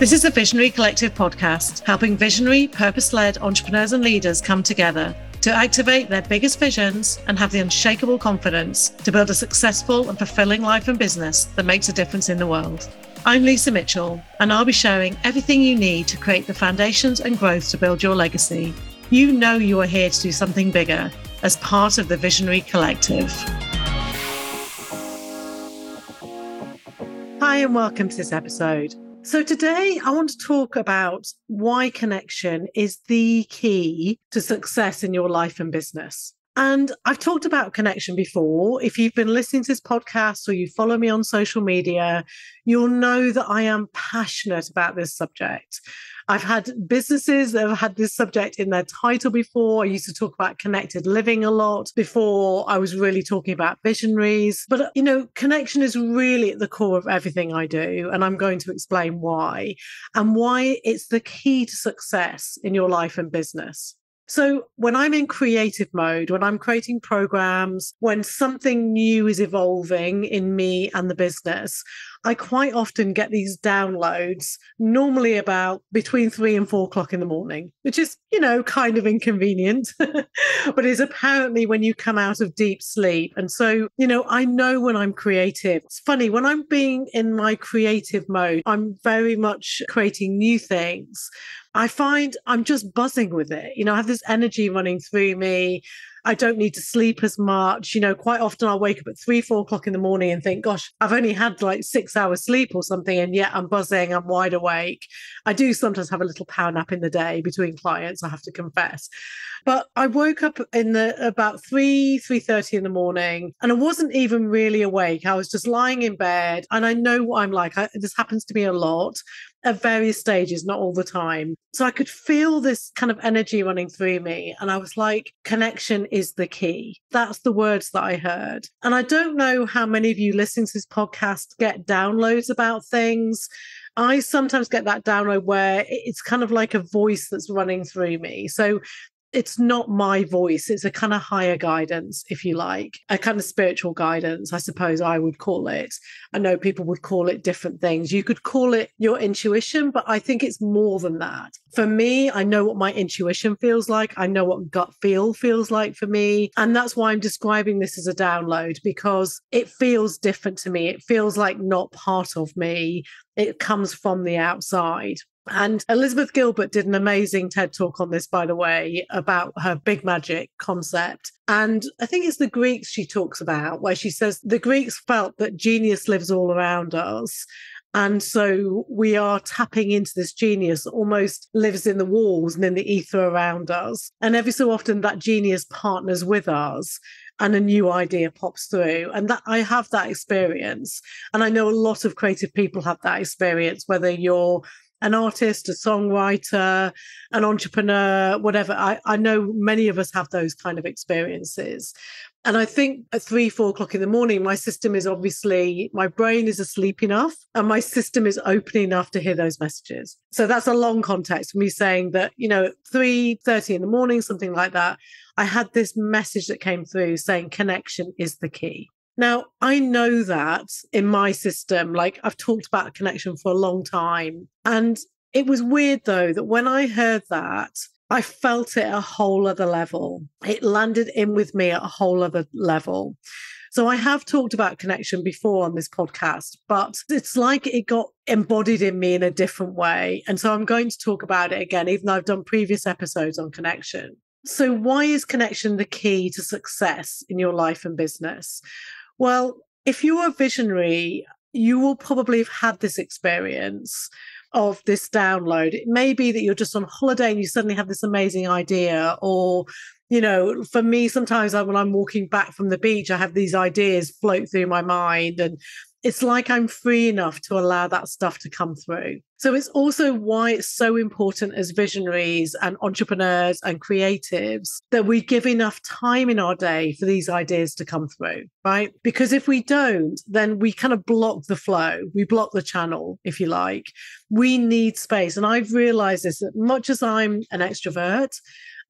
[0.00, 5.14] This is the Visionary Collective podcast, helping visionary, purpose led entrepreneurs and leaders come together
[5.40, 10.18] to activate their biggest visions and have the unshakable confidence to build a successful and
[10.18, 12.88] fulfilling life and business that makes a difference in the world.
[13.24, 17.38] I'm Lisa Mitchell, and I'll be sharing everything you need to create the foundations and
[17.38, 18.74] growth to build your legacy.
[19.10, 21.08] You know you are here to do something bigger
[21.44, 23.30] as part of the Visionary Collective.
[27.38, 28.96] Hi, and welcome to this episode.
[29.24, 35.14] So, today I want to talk about why connection is the key to success in
[35.14, 36.34] your life and business.
[36.56, 38.80] And I've talked about connection before.
[38.80, 42.24] If you've been listening to this podcast or you follow me on social media,
[42.64, 45.80] you'll know that I am passionate about this subject.
[46.28, 49.82] I've had businesses that have had this subject in their title before.
[49.82, 53.78] I used to talk about connected living a lot before I was really talking about
[53.82, 54.64] visionaries.
[54.68, 58.10] But, uh, you know, connection is really at the core of everything I do.
[58.12, 59.74] And I'm going to explain why
[60.14, 63.96] and why it's the key to success in your life and business.
[64.26, 70.24] So, when I'm in creative mode, when I'm creating programs, when something new is evolving
[70.24, 71.84] in me and the business,
[72.24, 77.26] I quite often get these downloads, normally about between three and four o'clock in the
[77.26, 82.40] morning, which is, you know, kind of inconvenient, but is apparently when you come out
[82.40, 83.32] of deep sleep.
[83.36, 85.82] And so, you know, I know when I'm creative.
[85.84, 91.30] It's funny, when I'm being in my creative mode, I'm very much creating new things.
[91.74, 93.72] I find I'm just buzzing with it.
[93.76, 95.82] You know, I have this energy running through me.
[96.24, 97.94] I don't need to sleep as much.
[97.94, 100.42] You know, quite often I'll wake up at three, four o'clock in the morning and
[100.42, 103.18] think, gosh, I've only had like six hours sleep or something.
[103.18, 105.06] And yet I'm buzzing, I'm wide awake.
[105.44, 108.42] I do sometimes have a little power nap in the day between clients, I have
[108.42, 109.08] to confess.
[109.64, 113.74] But I woke up in the about three, three thirty in the morning, and I
[113.74, 115.24] wasn't even really awake.
[115.24, 117.78] I was just lying in bed, and I know what I'm like.
[117.78, 119.16] I, this happens to me a lot
[119.64, 121.56] at various stages, not all the time.
[121.72, 124.54] So I could feel this kind of energy running through me.
[124.60, 127.00] And I was like, connection is the key.
[127.10, 128.68] That's the words that I heard.
[128.82, 132.84] And I don't know how many of you listening to this podcast get downloads about
[132.84, 133.48] things.
[133.96, 138.18] I sometimes get that download where it's kind of like a voice that's running through
[138.18, 138.48] me.
[138.48, 138.80] So
[139.34, 143.38] it's not my voice it's a kind of higher guidance if you like a kind
[143.38, 145.92] of spiritual guidance i suppose i would call it.
[146.32, 148.10] I know people would call it different things.
[148.10, 151.52] You could call it your intuition but i think it's more than that.
[151.74, 155.70] For me i know what my intuition feels like i know what gut feel feels
[155.70, 160.18] like for me and that's why i'm describing this as a download because it feels
[160.18, 160.88] different to me.
[160.88, 163.04] It feels like not part of me.
[163.36, 165.16] It comes from the outside
[165.48, 169.76] and Elizabeth Gilbert did an amazing TED talk on this, by the way, about her
[169.76, 171.32] big magic concept.
[171.48, 175.36] And I think it's the Greeks she talks about, where she says the Greeks felt
[175.36, 177.46] that genius lives all around us.
[177.92, 182.74] And so we are tapping into this genius almost lives in the walls and in
[182.74, 184.10] the ether around us.
[184.20, 186.98] And every so often that genius partners with us
[187.38, 189.10] and a new idea pops through.
[189.12, 191.00] And that I have that experience.
[191.32, 194.62] And I know a lot of creative people have that experience, whether you're
[195.04, 196.90] an artist, a songwriter,
[197.30, 198.72] an entrepreneur, whatever.
[198.72, 201.92] I, I know many of us have those kind of experiences.
[202.46, 206.08] And I think at three, four o'clock in the morning, my system is obviously, my
[206.08, 210.16] brain is asleep enough and my system is open enough to hear those messages.
[210.32, 214.54] So that's a long context me saying that, you know, 3.30 in the morning, something
[214.54, 214.98] like that,
[215.36, 218.88] I had this message that came through saying connection is the key.
[219.16, 223.84] Now, I know that in my system, like I've talked about connection for a long
[223.84, 224.48] time.
[224.64, 224.98] And
[225.32, 227.70] it was weird though that when I heard that,
[228.10, 230.24] I felt it a whole other level.
[230.44, 233.16] It landed in with me at a whole other level.
[233.72, 238.06] So I have talked about connection before on this podcast, but it's like it got
[238.28, 240.22] embodied in me in a different way.
[240.28, 243.36] And so I'm going to talk about it again, even though I've done previous episodes
[243.36, 244.16] on connection.
[244.46, 248.60] So, why is connection the key to success in your life and business?
[249.18, 254.10] Well, if you're a visionary, you will probably have had this experience
[254.52, 255.72] of this download.
[255.72, 259.16] It may be that you're just on holiday and you suddenly have this amazing idea,
[259.22, 259.64] or
[260.10, 263.34] you know, for me, sometimes I, when I'm walking back from the beach, I have
[263.34, 265.58] these ideas float through my mind, and
[266.04, 269.20] it's like I'm free enough to allow that stuff to come through.
[269.38, 275.22] So it's also why it's so important as visionaries and entrepreneurs and creatives that we
[275.22, 278.92] give enough time in our day for these ideas to come through, right?
[279.02, 282.02] Because if we don't, then we kind of block the flow.
[282.14, 283.86] We block the channel, if you like.
[284.30, 285.38] We need space.
[285.38, 288.36] And I've realized this that much as I'm an extrovert,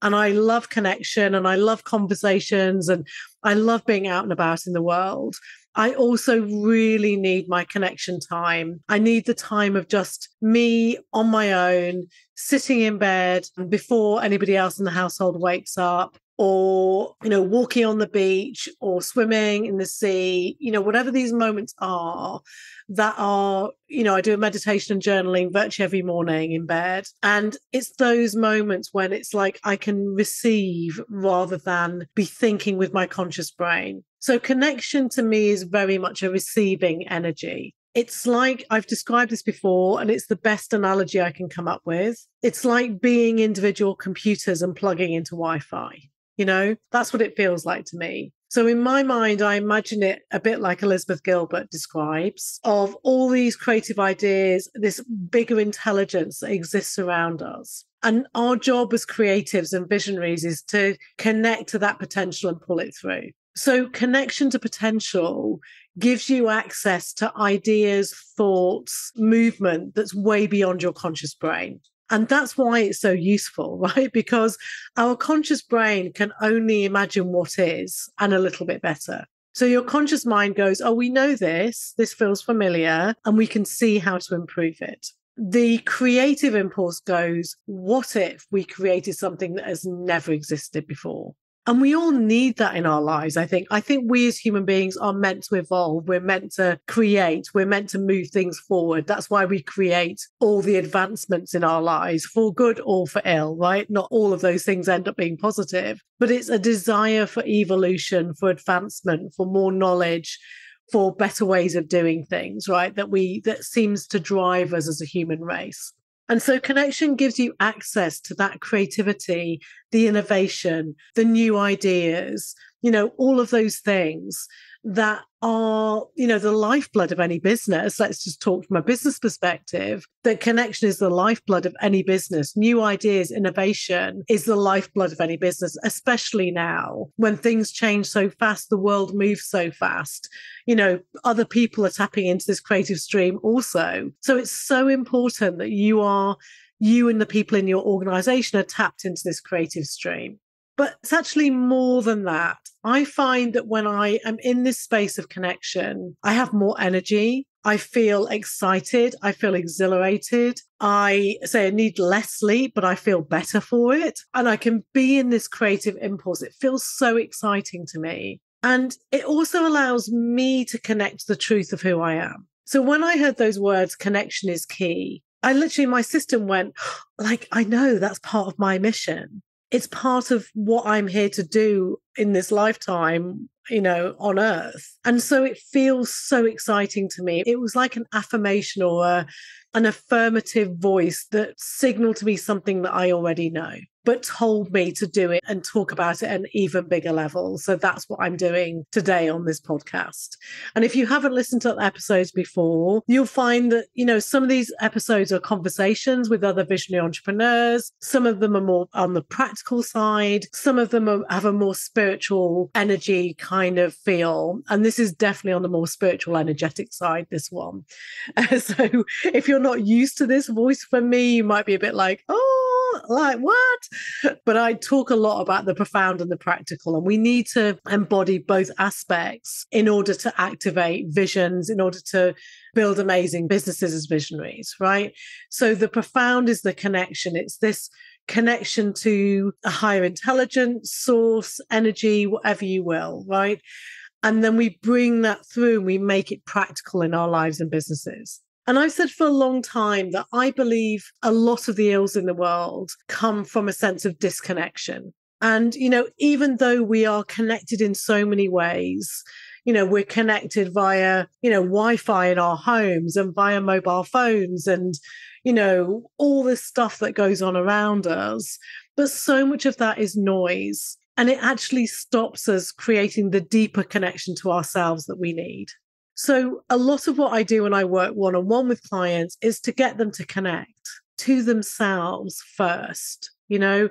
[0.03, 3.07] and I love connection and I love conversations and
[3.43, 5.37] I love being out and about in the world.
[5.77, 8.81] I also really need my connection time.
[8.89, 12.07] I need the time of just me on my own,
[12.37, 17.85] sitting in bed before anybody else in the household wakes up, or you know walking
[17.85, 22.41] on the beach or swimming in the sea you know whatever these moments are
[22.89, 27.07] that are you know i do a meditation and journaling virtually every morning in bed
[27.23, 32.93] and it's those moments when it's like i can receive rather than be thinking with
[32.93, 38.65] my conscious brain so connection to me is very much a receiving energy it's like
[38.71, 42.27] I've described this before, and it's the best analogy I can come up with.
[42.43, 46.11] It's like being individual computers and plugging into Wi Fi.
[46.37, 48.33] You know, that's what it feels like to me.
[48.49, 53.29] So in my mind, I imagine it a bit like Elizabeth Gilbert describes of all
[53.29, 57.85] these creative ideas, this bigger intelligence that exists around us.
[58.05, 62.79] And our job as creatives and visionaries is to connect to that potential and pull
[62.79, 63.31] it through.
[63.57, 65.59] So connection to potential
[65.99, 71.81] gives you access to ideas, thoughts, movement that's way beyond your conscious brain.
[72.11, 74.13] And that's why it's so useful, right?
[74.13, 74.59] Because
[74.97, 79.25] our conscious brain can only imagine what is and a little bit better.
[79.55, 83.65] So your conscious mind goes, Oh, we know this, this feels familiar, and we can
[83.65, 85.07] see how to improve it.
[85.37, 91.35] The creative impulse goes, What if we created something that has never existed before?
[91.67, 93.67] And we all need that in our lives, I think.
[93.71, 96.07] I think we as human beings are meant to evolve.
[96.07, 97.47] We're meant to create.
[97.55, 99.07] We're meant to move things forward.
[99.07, 103.57] That's why we create all the advancements in our lives for good or for ill,
[103.57, 103.89] right?
[103.89, 108.35] Not all of those things end up being positive, but it's a desire for evolution,
[108.35, 110.39] for advancement, for more knowledge,
[110.93, 112.95] for better ways of doing things, right?
[112.95, 115.95] That we, that seems to drive us as a human race.
[116.29, 119.61] And so connection gives you access to that creativity,
[119.93, 124.49] the innovation, the new ideas, you know, all of those things
[124.85, 127.99] that are, you know, the lifeblood of any business.
[127.99, 130.05] Let's just talk from a business perspective.
[130.25, 132.57] That connection is the lifeblood of any business.
[132.57, 138.29] New ideas, innovation is the lifeblood of any business, especially now when things change so
[138.29, 140.29] fast, the world moves so fast.
[140.67, 144.13] You know, other people are tapping into this creative stream also.
[144.21, 146.37] So it's so important that you are
[146.79, 150.39] you and the people in your organization are tapped into this creative stream.
[150.77, 152.59] But it's actually more than that.
[152.85, 157.47] I find that when I am in this space of connection, I have more energy.
[157.65, 159.15] I feel excited.
[159.23, 160.61] I feel exhilarated.
[160.81, 164.21] I say I need less sleep, but I feel better for it.
[164.35, 166.43] And I can be in this creative impulse.
[166.43, 168.41] It feels so exciting to me.
[168.63, 172.47] And it also allows me to connect the truth of who I am.
[172.67, 176.75] So when I heard those words, connection is key, I literally, my system went,
[177.19, 179.43] like, I know that's part of my mission
[179.75, 184.97] it's part of what I'm here to do in this lifetime, you know, on earth.
[185.05, 187.43] And so it feels so exciting to me.
[187.45, 189.27] It was like an affirmation or a,
[189.75, 193.75] an affirmative voice that signaled to me something that I already know
[194.05, 197.59] but told me to do it and talk about it at an even bigger level.
[197.59, 200.37] So that's what I'm doing today on this podcast.
[200.75, 204.49] And if you haven't listened to episodes before, you'll find that, you know, some of
[204.49, 207.93] these episodes are conversations with other visionary entrepreneurs.
[208.01, 210.47] Some of them are more on the practical side.
[210.53, 214.61] Some of them are, have a more spiritual energy kind of feel.
[214.69, 217.85] And this is definitely on the more spiritual, energetic side, this one.
[218.59, 221.95] so if you're not used to this voice from me, you might be a bit
[221.95, 222.54] like, oh,
[223.09, 224.39] like what?
[224.45, 227.79] But I talk a lot about the profound and the practical, and we need to
[227.91, 232.35] embody both aspects in order to activate visions, in order to
[232.75, 235.13] build amazing businesses as visionaries, right?
[235.51, 237.37] So the profound is the connection.
[237.37, 237.91] It's this
[238.27, 243.61] connection to a higher intelligence, source, energy, whatever you will, right?
[244.23, 247.71] And then we bring that through and we make it practical in our lives and
[247.71, 248.41] businesses.
[248.67, 252.17] And I've said for a long time that I believe a lot of the ills
[252.17, 255.13] in the world come from a sense of disconnection.
[255.43, 259.23] And, you know, even though we are connected in so many ways,
[259.67, 264.05] you know, we're connected via, you know, Wi Fi in our homes and via mobile
[264.05, 264.95] phones and,
[265.43, 268.59] you know, all this stuff that goes on around us.
[268.97, 270.97] But so much of that is noise.
[271.17, 275.69] And it actually stops us creating the deeper connection to ourselves that we need.
[276.15, 279.37] So, a lot of what I do when I work one on one with clients
[279.41, 283.89] is to get them to connect to themselves first, you know,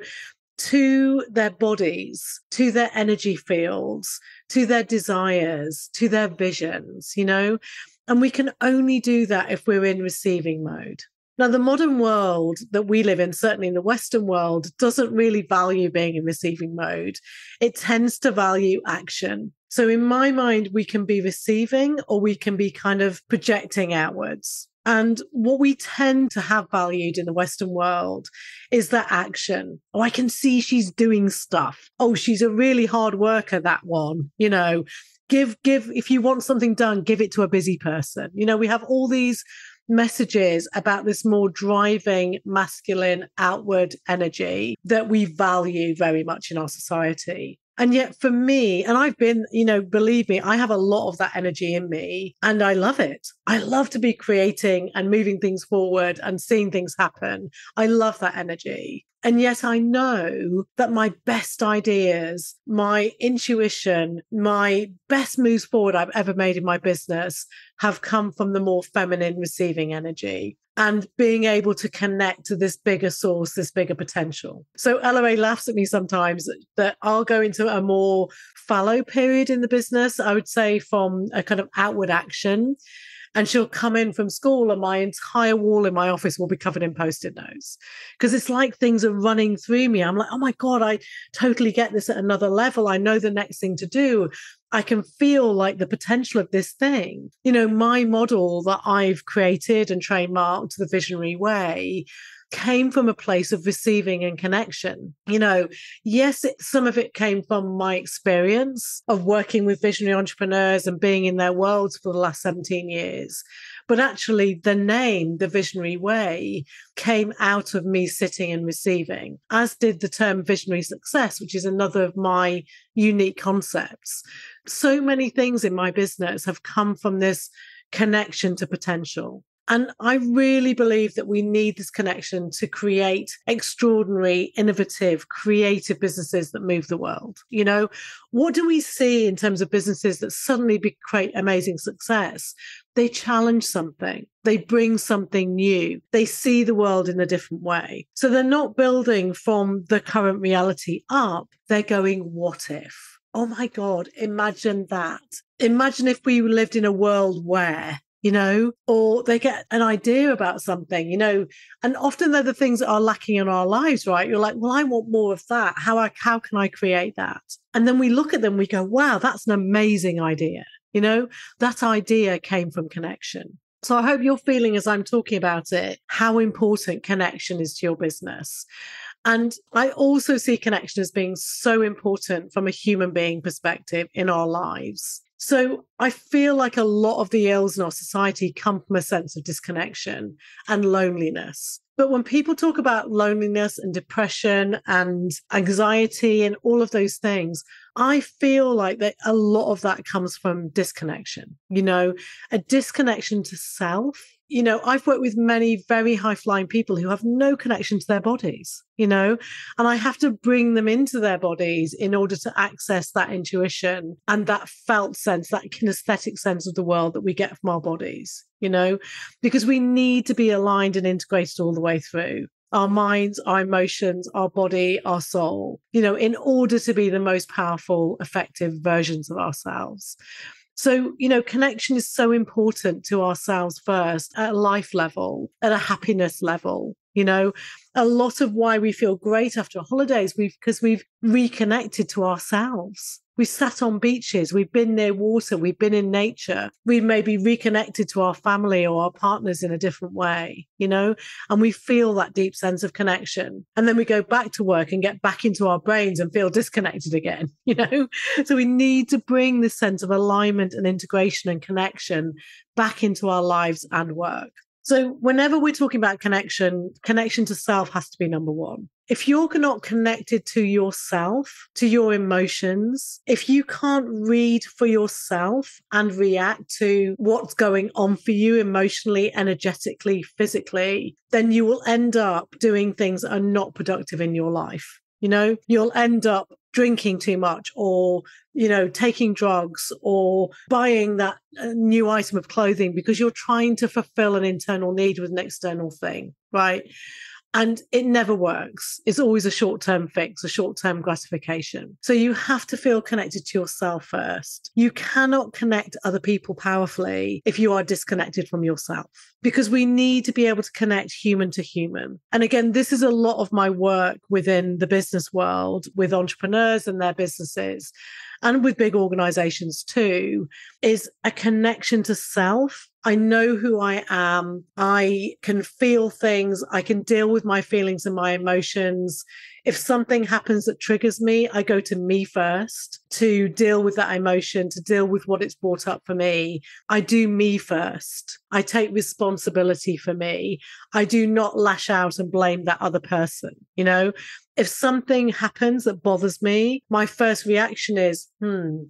[0.57, 7.57] to their bodies, to their energy fields, to their desires, to their visions, you know.
[8.07, 11.01] And we can only do that if we're in receiving mode.
[11.37, 15.41] Now, the modern world that we live in, certainly in the Western world, doesn't really
[15.41, 17.17] value being in receiving mode.
[17.59, 19.51] It tends to value action.
[19.73, 23.91] So, in my mind, we can be receiving or we can be kind of projecting
[23.91, 24.69] outwards.
[24.85, 28.27] And what we tend to have valued in the Western world
[28.69, 29.81] is that action.
[29.91, 31.89] Oh, I can see she's doing stuff.
[31.99, 34.29] Oh, she's a really hard worker, that one.
[34.37, 34.83] You know,
[35.27, 38.29] give, give, if you want something done, give it to a busy person.
[38.35, 39.43] You know, we have all these
[39.89, 46.69] messages about this more driving masculine outward energy that we value very much in our
[46.69, 47.57] society.
[47.77, 51.09] And yet, for me, and I've been, you know, believe me, I have a lot
[51.09, 53.27] of that energy in me and I love it.
[53.47, 57.49] I love to be creating and moving things forward and seeing things happen.
[57.75, 59.05] I love that energy.
[59.23, 66.11] And yet I know that my best ideas, my intuition, my best moves forward I've
[66.13, 67.45] ever made in my business
[67.79, 72.75] have come from the more feminine receiving energy and being able to connect to this
[72.75, 74.65] bigger source, this bigger potential.
[74.75, 78.27] So LOA laughs at me sometimes that I'll go into a more
[78.67, 82.75] fallow period in the business, I would say from a kind of outward action
[83.35, 86.57] and she'll come in from school and my entire wall in my office will be
[86.57, 87.77] covered in post-it notes.
[88.17, 90.03] Because it's like things are running through me.
[90.03, 90.99] I'm like oh my god i
[91.33, 92.87] totally get this at another level.
[92.87, 94.29] I know the next thing to do.
[94.71, 97.29] I can feel like the potential of this thing.
[97.43, 102.05] You know, my model that I've created and trademarked the visionary way
[102.53, 105.15] came from a place of receiving and connection.
[105.25, 105.67] You know,
[106.03, 110.99] yes, it, some of it came from my experience of working with visionary entrepreneurs and
[110.99, 113.43] being in their worlds for the last 17 years.
[113.87, 119.75] But actually, the name, the visionary way, came out of me sitting and receiving, as
[119.75, 124.21] did the term visionary success, which is another of my unique concepts.
[124.67, 127.49] So many things in my business have come from this
[127.91, 129.43] connection to potential.
[129.69, 136.51] And I really believe that we need this connection to create extraordinary, innovative, creative businesses
[136.51, 137.39] that move the world.
[137.49, 137.89] You know,
[138.31, 142.53] what do we see in terms of businesses that suddenly be, create amazing success?
[142.95, 148.05] They challenge something, they bring something new, they see the world in a different way.
[148.15, 153.17] So they're not building from the current reality up, they're going, what if?
[153.33, 155.21] Oh my God, imagine that.
[155.59, 160.31] Imagine if we lived in a world where you know, or they get an idea
[160.31, 161.45] about something, you know,
[161.83, 164.27] and often they're the things that are lacking in our lives, right?
[164.27, 165.75] You're like, well, I want more of that.
[165.77, 167.41] How I, how can I create that?
[167.73, 170.63] And then we look at them, we go, wow, that's an amazing idea.
[170.93, 171.27] You know,
[171.59, 173.59] that idea came from connection.
[173.81, 177.85] So I hope you're feeling as I'm talking about it, how important connection is to
[177.85, 178.65] your business.
[179.25, 184.29] And I also see connection as being so important from a human being perspective in
[184.29, 185.21] our lives.
[185.45, 189.01] So I feel like a lot of the ills in our society come from a
[189.01, 190.37] sense of disconnection
[190.69, 191.81] and loneliness.
[191.97, 197.65] But when people talk about loneliness and depression and anxiety and all of those things,
[197.97, 202.13] I feel like that a lot of that comes from disconnection, you know,
[202.49, 207.09] a disconnection to self you know, I've worked with many very high flying people who
[207.09, 209.37] have no connection to their bodies, you know,
[209.77, 214.17] and I have to bring them into their bodies in order to access that intuition
[214.27, 217.81] and that felt sense, that kinesthetic sense of the world that we get from our
[217.81, 218.99] bodies, you know,
[219.41, 223.61] because we need to be aligned and integrated all the way through our minds, our
[223.61, 228.73] emotions, our body, our soul, you know, in order to be the most powerful, effective
[228.81, 230.17] versions of ourselves.
[230.75, 235.71] So, you know, connection is so important to ourselves first at a life level, at
[235.71, 236.95] a happiness level.
[237.13, 237.53] You know,
[237.93, 243.19] a lot of why we feel great after holidays, we've because we've reconnected to ourselves.
[243.37, 248.07] We sat on beaches, we've been near water, we've been in nature, we've maybe reconnected
[248.09, 251.15] to our family or our partners in a different way, you know,
[251.49, 253.65] and we feel that deep sense of connection.
[253.75, 256.51] And then we go back to work and get back into our brains and feel
[256.51, 258.07] disconnected again, you know.
[258.45, 262.33] So we need to bring this sense of alignment and integration and connection
[262.75, 264.51] back into our lives and work.
[264.83, 268.89] So, whenever we're talking about connection, connection to self has to be number one.
[269.09, 275.79] If you're not connected to yourself, to your emotions, if you can't read for yourself
[275.93, 282.17] and react to what's going on for you emotionally, energetically, physically, then you will end
[282.17, 284.99] up doing things that are not productive in your life.
[285.21, 291.17] You know, you'll end up drinking too much or you know taking drugs or buying
[291.17, 295.31] that uh, new item of clothing because you're trying to fulfill an internal need with
[295.31, 296.83] an external thing right
[297.53, 298.99] And it never works.
[299.05, 301.97] It's always a short term fix, a short term gratification.
[302.01, 304.71] So you have to feel connected to yourself first.
[304.75, 309.05] You cannot connect other people powerfully if you are disconnected from yourself
[309.43, 312.19] because we need to be able to connect human to human.
[312.31, 316.87] And again, this is a lot of my work within the business world with entrepreneurs
[316.87, 317.91] and their businesses
[318.43, 320.47] and with big organizations too,
[320.81, 322.89] is a connection to self.
[323.05, 324.63] I know who I am.
[324.77, 326.63] I can feel things.
[326.71, 329.25] I can deal with my feelings and my emotions.
[329.65, 334.15] If something happens that triggers me, I go to me first to deal with that
[334.15, 336.61] emotion, to deal with what it's brought up for me.
[336.89, 338.39] I do me first.
[338.51, 340.59] I take responsibility for me.
[340.93, 343.51] I do not lash out and blame that other person.
[343.75, 344.13] You know,
[344.55, 348.83] if something happens that bothers me, my first reaction is, hmm,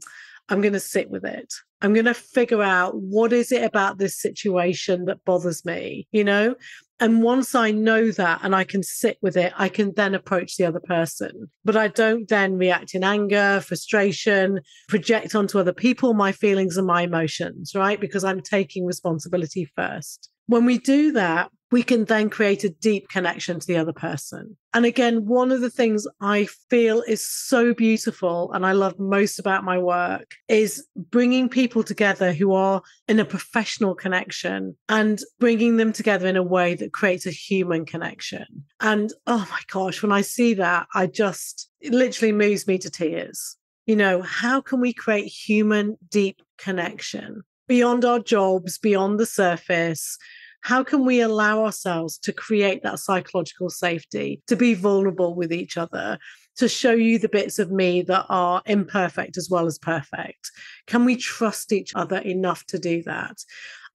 [0.50, 1.54] I'm going to sit with it.
[1.82, 6.24] I'm going to figure out what is it about this situation that bothers me, you
[6.24, 6.56] know?
[7.00, 10.56] And once I know that and I can sit with it, I can then approach
[10.56, 11.50] the other person.
[11.66, 16.88] But I don't then react in anger, frustration, project onto other people my feelings and
[16.88, 18.00] my emotions, right?
[18.00, 20.30] Because I'm taking responsibility first.
[20.48, 24.56] When we do that, we can then create a deep connection to the other person.
[24.76, 29.40] And again, one of the things I feel is so beautiful and I love most
[29.40, 35.78] about my work is bringing people together who are in a professional connection and bringing
[35.78, 38.46] them together in a way that creates a human connection.
[38.80, 42.92] And oh my gosh, when I see that, I just, it literally moves me to
[42.92, 43.58] tears.
[43.88, 50.18] You know, how can we create human, deep connection beyond our jobs, beyond the surface?
[50.64, 55.78] how can we allow ourselves to create that psychological safety, to be vulnerable with each
[55.78, 56.18] other,
[56.56, 60.52] to show you the bits of me that are imperfect as well as perfect?
[60.88, 63.44] Can we trust each other enough to do that?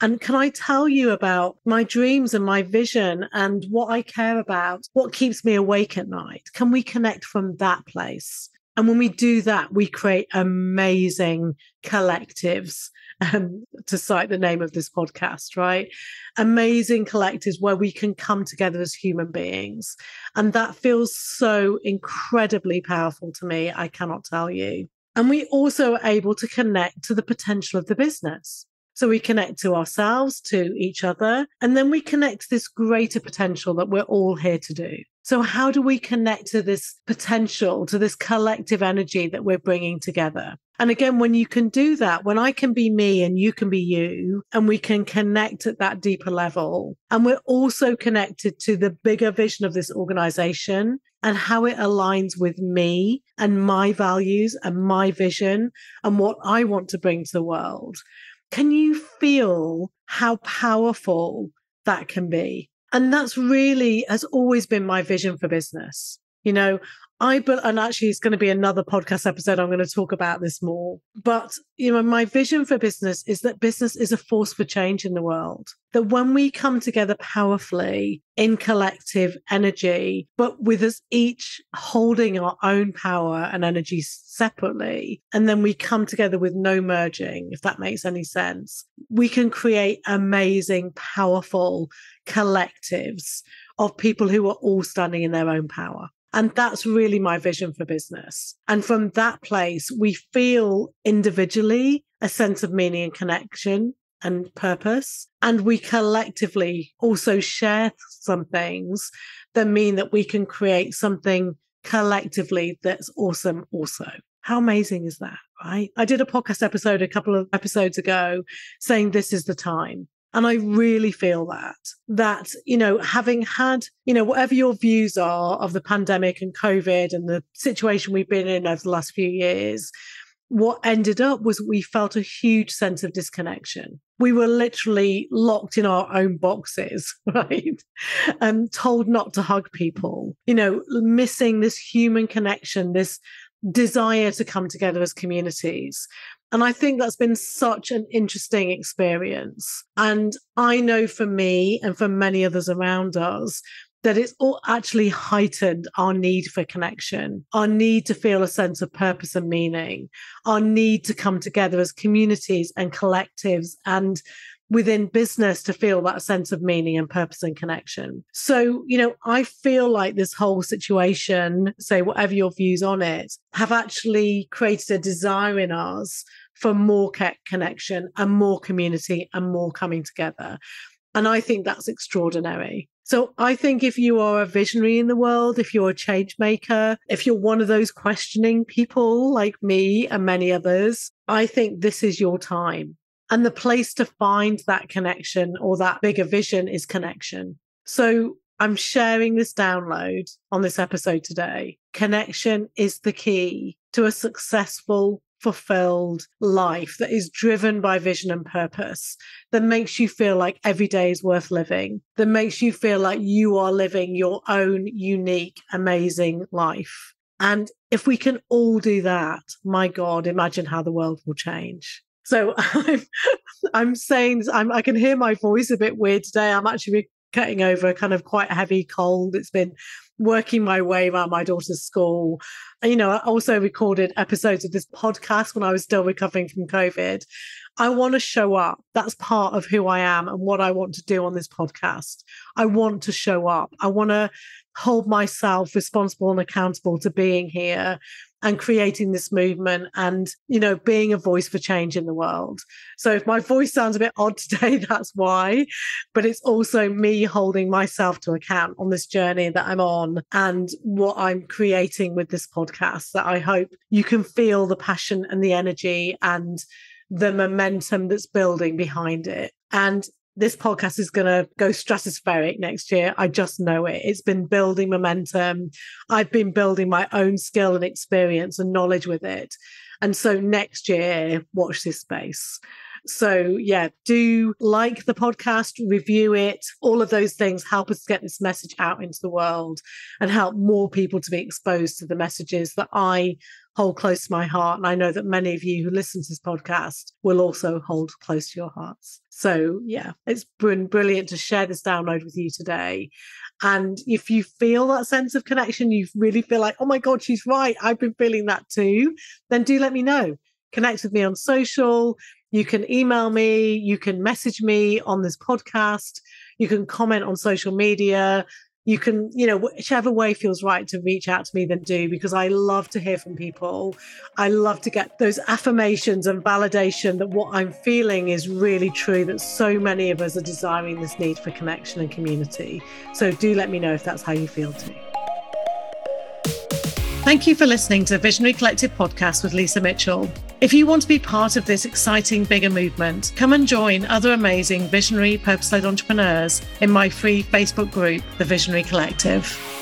[0.02, 4.38] And can I tell you about my dreams and my vision and what I care
[4.38, 6.50] about, what keeps me awake at night?
[6.52, 8.50] Can we connect from that place?
[8.76, 14.72] And when we do that, we create amazing collectives um, to cite the name of
[14.72, 15.88] this podcast, right?
[16.36, 19.96] Amazing collectives where we can come together as human beings.
[20.36, 23.72] And that feels so incredibly powerful to me.
[23.74, 24.88] I cannot tell you.
[25.16, 28.66] And we also are able to connect to the potential of the business.
[28.94, 33.20] So we connect to ourselves, to each other, and then we connect to this greater
[33.20, 34.96] potential that we're all here to do.
[35.22, 40.00] So, how do we connect to this potential, to this collective energy that we're bringing
[40.00, 40.56] together?
[40.78, 43.68] And again, when you can do that, when I can be me and you can
[43.68, 48.76] be you, and we can connect at that deeper level, and we're also connected to
[48.76, 54.56] the bigger vision of this organization and how it aligns with me and my values
[54.62, 55.70] and my vision
[56.04, 57.96] and what I want to bring to the world.
[58.50, 61.50] Can you feel how powerful
[61.84, 62.70] that can be?
[62.92, 66.18] And that's really has always been my vision for business.
[66.48, 66.78] You know,
[67.20, 69.58] I but and actually it's going to be another podcast episode.
[69.58, 70.98] I'm going to talk about this more.
[71.22, 75.04] But you know, my vision for business is that business is a force for change
[75.04, 75.68] in the world.
[75.92, 82.56] That when we come together powerfully in collective energy, but with us each holding our
[82.62, 87.78] own power and energy separately, and then we come together with no merging, if that
[87.78, 91.90] makes any sense, we can create amazing, powerful
[92.26, 93.42] collectives
[93.78, 96.08] of people who are all standing in their own power.
[96.38, 98.54] And that's really my vision for business.
[98.68, 105.26] And from that place, we feel individually a sense of meaning and connection and purpose.
[105.42, 109.10] And we collectively also share some things
[109.54, 114.08] that mean that we can create something collectively that's awesome also.
[114.42, 115.90] How amazing is that, right?
[115.96, 118.44] I did a podcast episode a couple of episodes ago
[118.78, 120.06] saying this is the time.
[120.38, 121.74] And I really feel that,
[122.06, 126.56] that, you know, having had, you know, whatever your views are of the pandemic and
[126.56, 129.90] COVID and the situation we've been in over the last few years,
[130.46, 134.00] what ended up was we felt a huge sense of disconnection.
[134.20, 137.82] We were literally locked in our own boxes, right?
[138.40, 143.18] And told not to hug people, you know, missing this human connection, this
[143.72, 146.06] desire to come together as communities.
[146.50, 149.84] And I think that's been such an interesting experience.
[149.96, 153.60] And I know for me and for many others around us,
[154.04, 158.80] that it's all actually heightened our need for connection, our need to feel a sense
[158.80, 160.08] of purpose and meaning,
[160.46, 164.22] our need to come together as communities and collectives and
[164.70, 168.24] within business to feel that sense of meaning and purpose and connection.
[168.32, 173.32] So, you know, I feel like this whole situation, say whatever your views on it,
[173.54, 177.10] have actually created a desire in us for more
[177.46, 180.58] connection and more community and more coming together.
[181.14, 182.88] And I think that's extraordinary.
[183.04, 186.36] So I think if you are a visionary in the world, if you're a change
[186.38, 191.80] maker, if you're one of those questioning people like me and many others, I think
[191.80, 192.97] this is your time.
[193.30, 197.58] And the place to find that connection or that bigger vision is connection.
[197.84, 201.78] So I'm sharing this download on this episode today.
[201.92, 208.44] Connection is the key to a successful, fulfilled life that is driven by vision and
[208.44, 209.16] purpose,
[209.52, 213.20] that makes you feel like every day is worth living, that makes you feel like
[213.20, 217.14] you are living your own unique, amazing life.
[217.40, 222.02] And if we can all do that, my God, imagine how the world will change.
[222.28, 223.02] So I'm,
[223.72, 226.52] I'm saying I'm, I can hear my voice a bit weird today.
[226.52, 229.34] I'm actually getting over kind of quite heavy cold.
[229.34, 229.72] It's been
[230.18, 232.40] working my way around my daughter's school.
[232.82, 236.66] You know, I also recorded episodes of this podcast when I was still recovering from
[236.66, 237.24] COVID.
[237.78, 238.84] I want to show up.
[238.92, 242.24] That's part of who I am and what I want to do on this podcast.
[242.56, 243.72] I want to show up.
[243.80, 244.30] I want to
[244.76, 247.98] hold myself responsible and accountable to being here
[248.42, 252.60] and creating this movement and you know being a voice for change in the world.
[252.96, 255.66] So if my voice sounds a bit odd today that's why
[256.14, 260.68] but it's also me holding myself to account on this journey that i'm on and
[260.82, 265.42] what i'm creating with this podcast that i hope you can feel the passion and
[265.42, 266.64] the energy and
[267.10, 269.52] the momentum that's building behind it.
[269.72, 270.06] And
[270.38, 273.12] this podcast is going to go stratospheric next year.
[273.18, 274.02] I just know it.
[274.04, 275.70] It's been building momentum.
[276.08, 279.52] I've been building my own skill and experience and knowledge with it.
[280.00, 282.60] And so next year, watch this space.
[283.08, 286.64] So, yeah, do like the podcast, review it.
[286.82, 289.80] All of those things help us get this message out into the world
[290.20, 293.36] and help more people to be exposed to the messages that I
[293.76, 294.78] hold close to my heart.
[294.78, 298.10] And I know that many of you who listen to this podcast will also hold
[298.20, 299.22] close to your hearts.
[299.30, 303.08] So, yeah, it's been brilliant to share this download with you today.
[303.62, 307.22] And if you feel that sense of connection, you really feel like, oh my God,
[307.22, 307.76] she's right.
[307.80, 309.14] I've been feeling that too.
[309.48, 310.36] Then do let me know.
[310.72, 312.16] Connect with me on social.
[312.50, 316.20] You can email me, you can message me on this podcast,
[316.56, 318.46] you can comment on social media.
[318.84, 322.08] You can, you know, whichever way feels right to reach out to me, then do
[322.08, 323.98] because I love to hear from people.
[324.38, 329.26] I love to get those affirmations and validation that what I'm feeling is really true,
[329.26, 332.82] that so many of us are desiring this need for connection and community.
[333.12, 334.94] So do let me know if that's how you feel too.
[337.28, 340.32] Thank you for listening to the Visionary Collective podcast with Lisa Mitchell.
[340.62, 344.32] If you want to be part of this exciting bigger movement, come and join other
[344.32, 349.77] amazing visionary purpose led entrepreneurs in my free Facebook group, The Visionary Collective.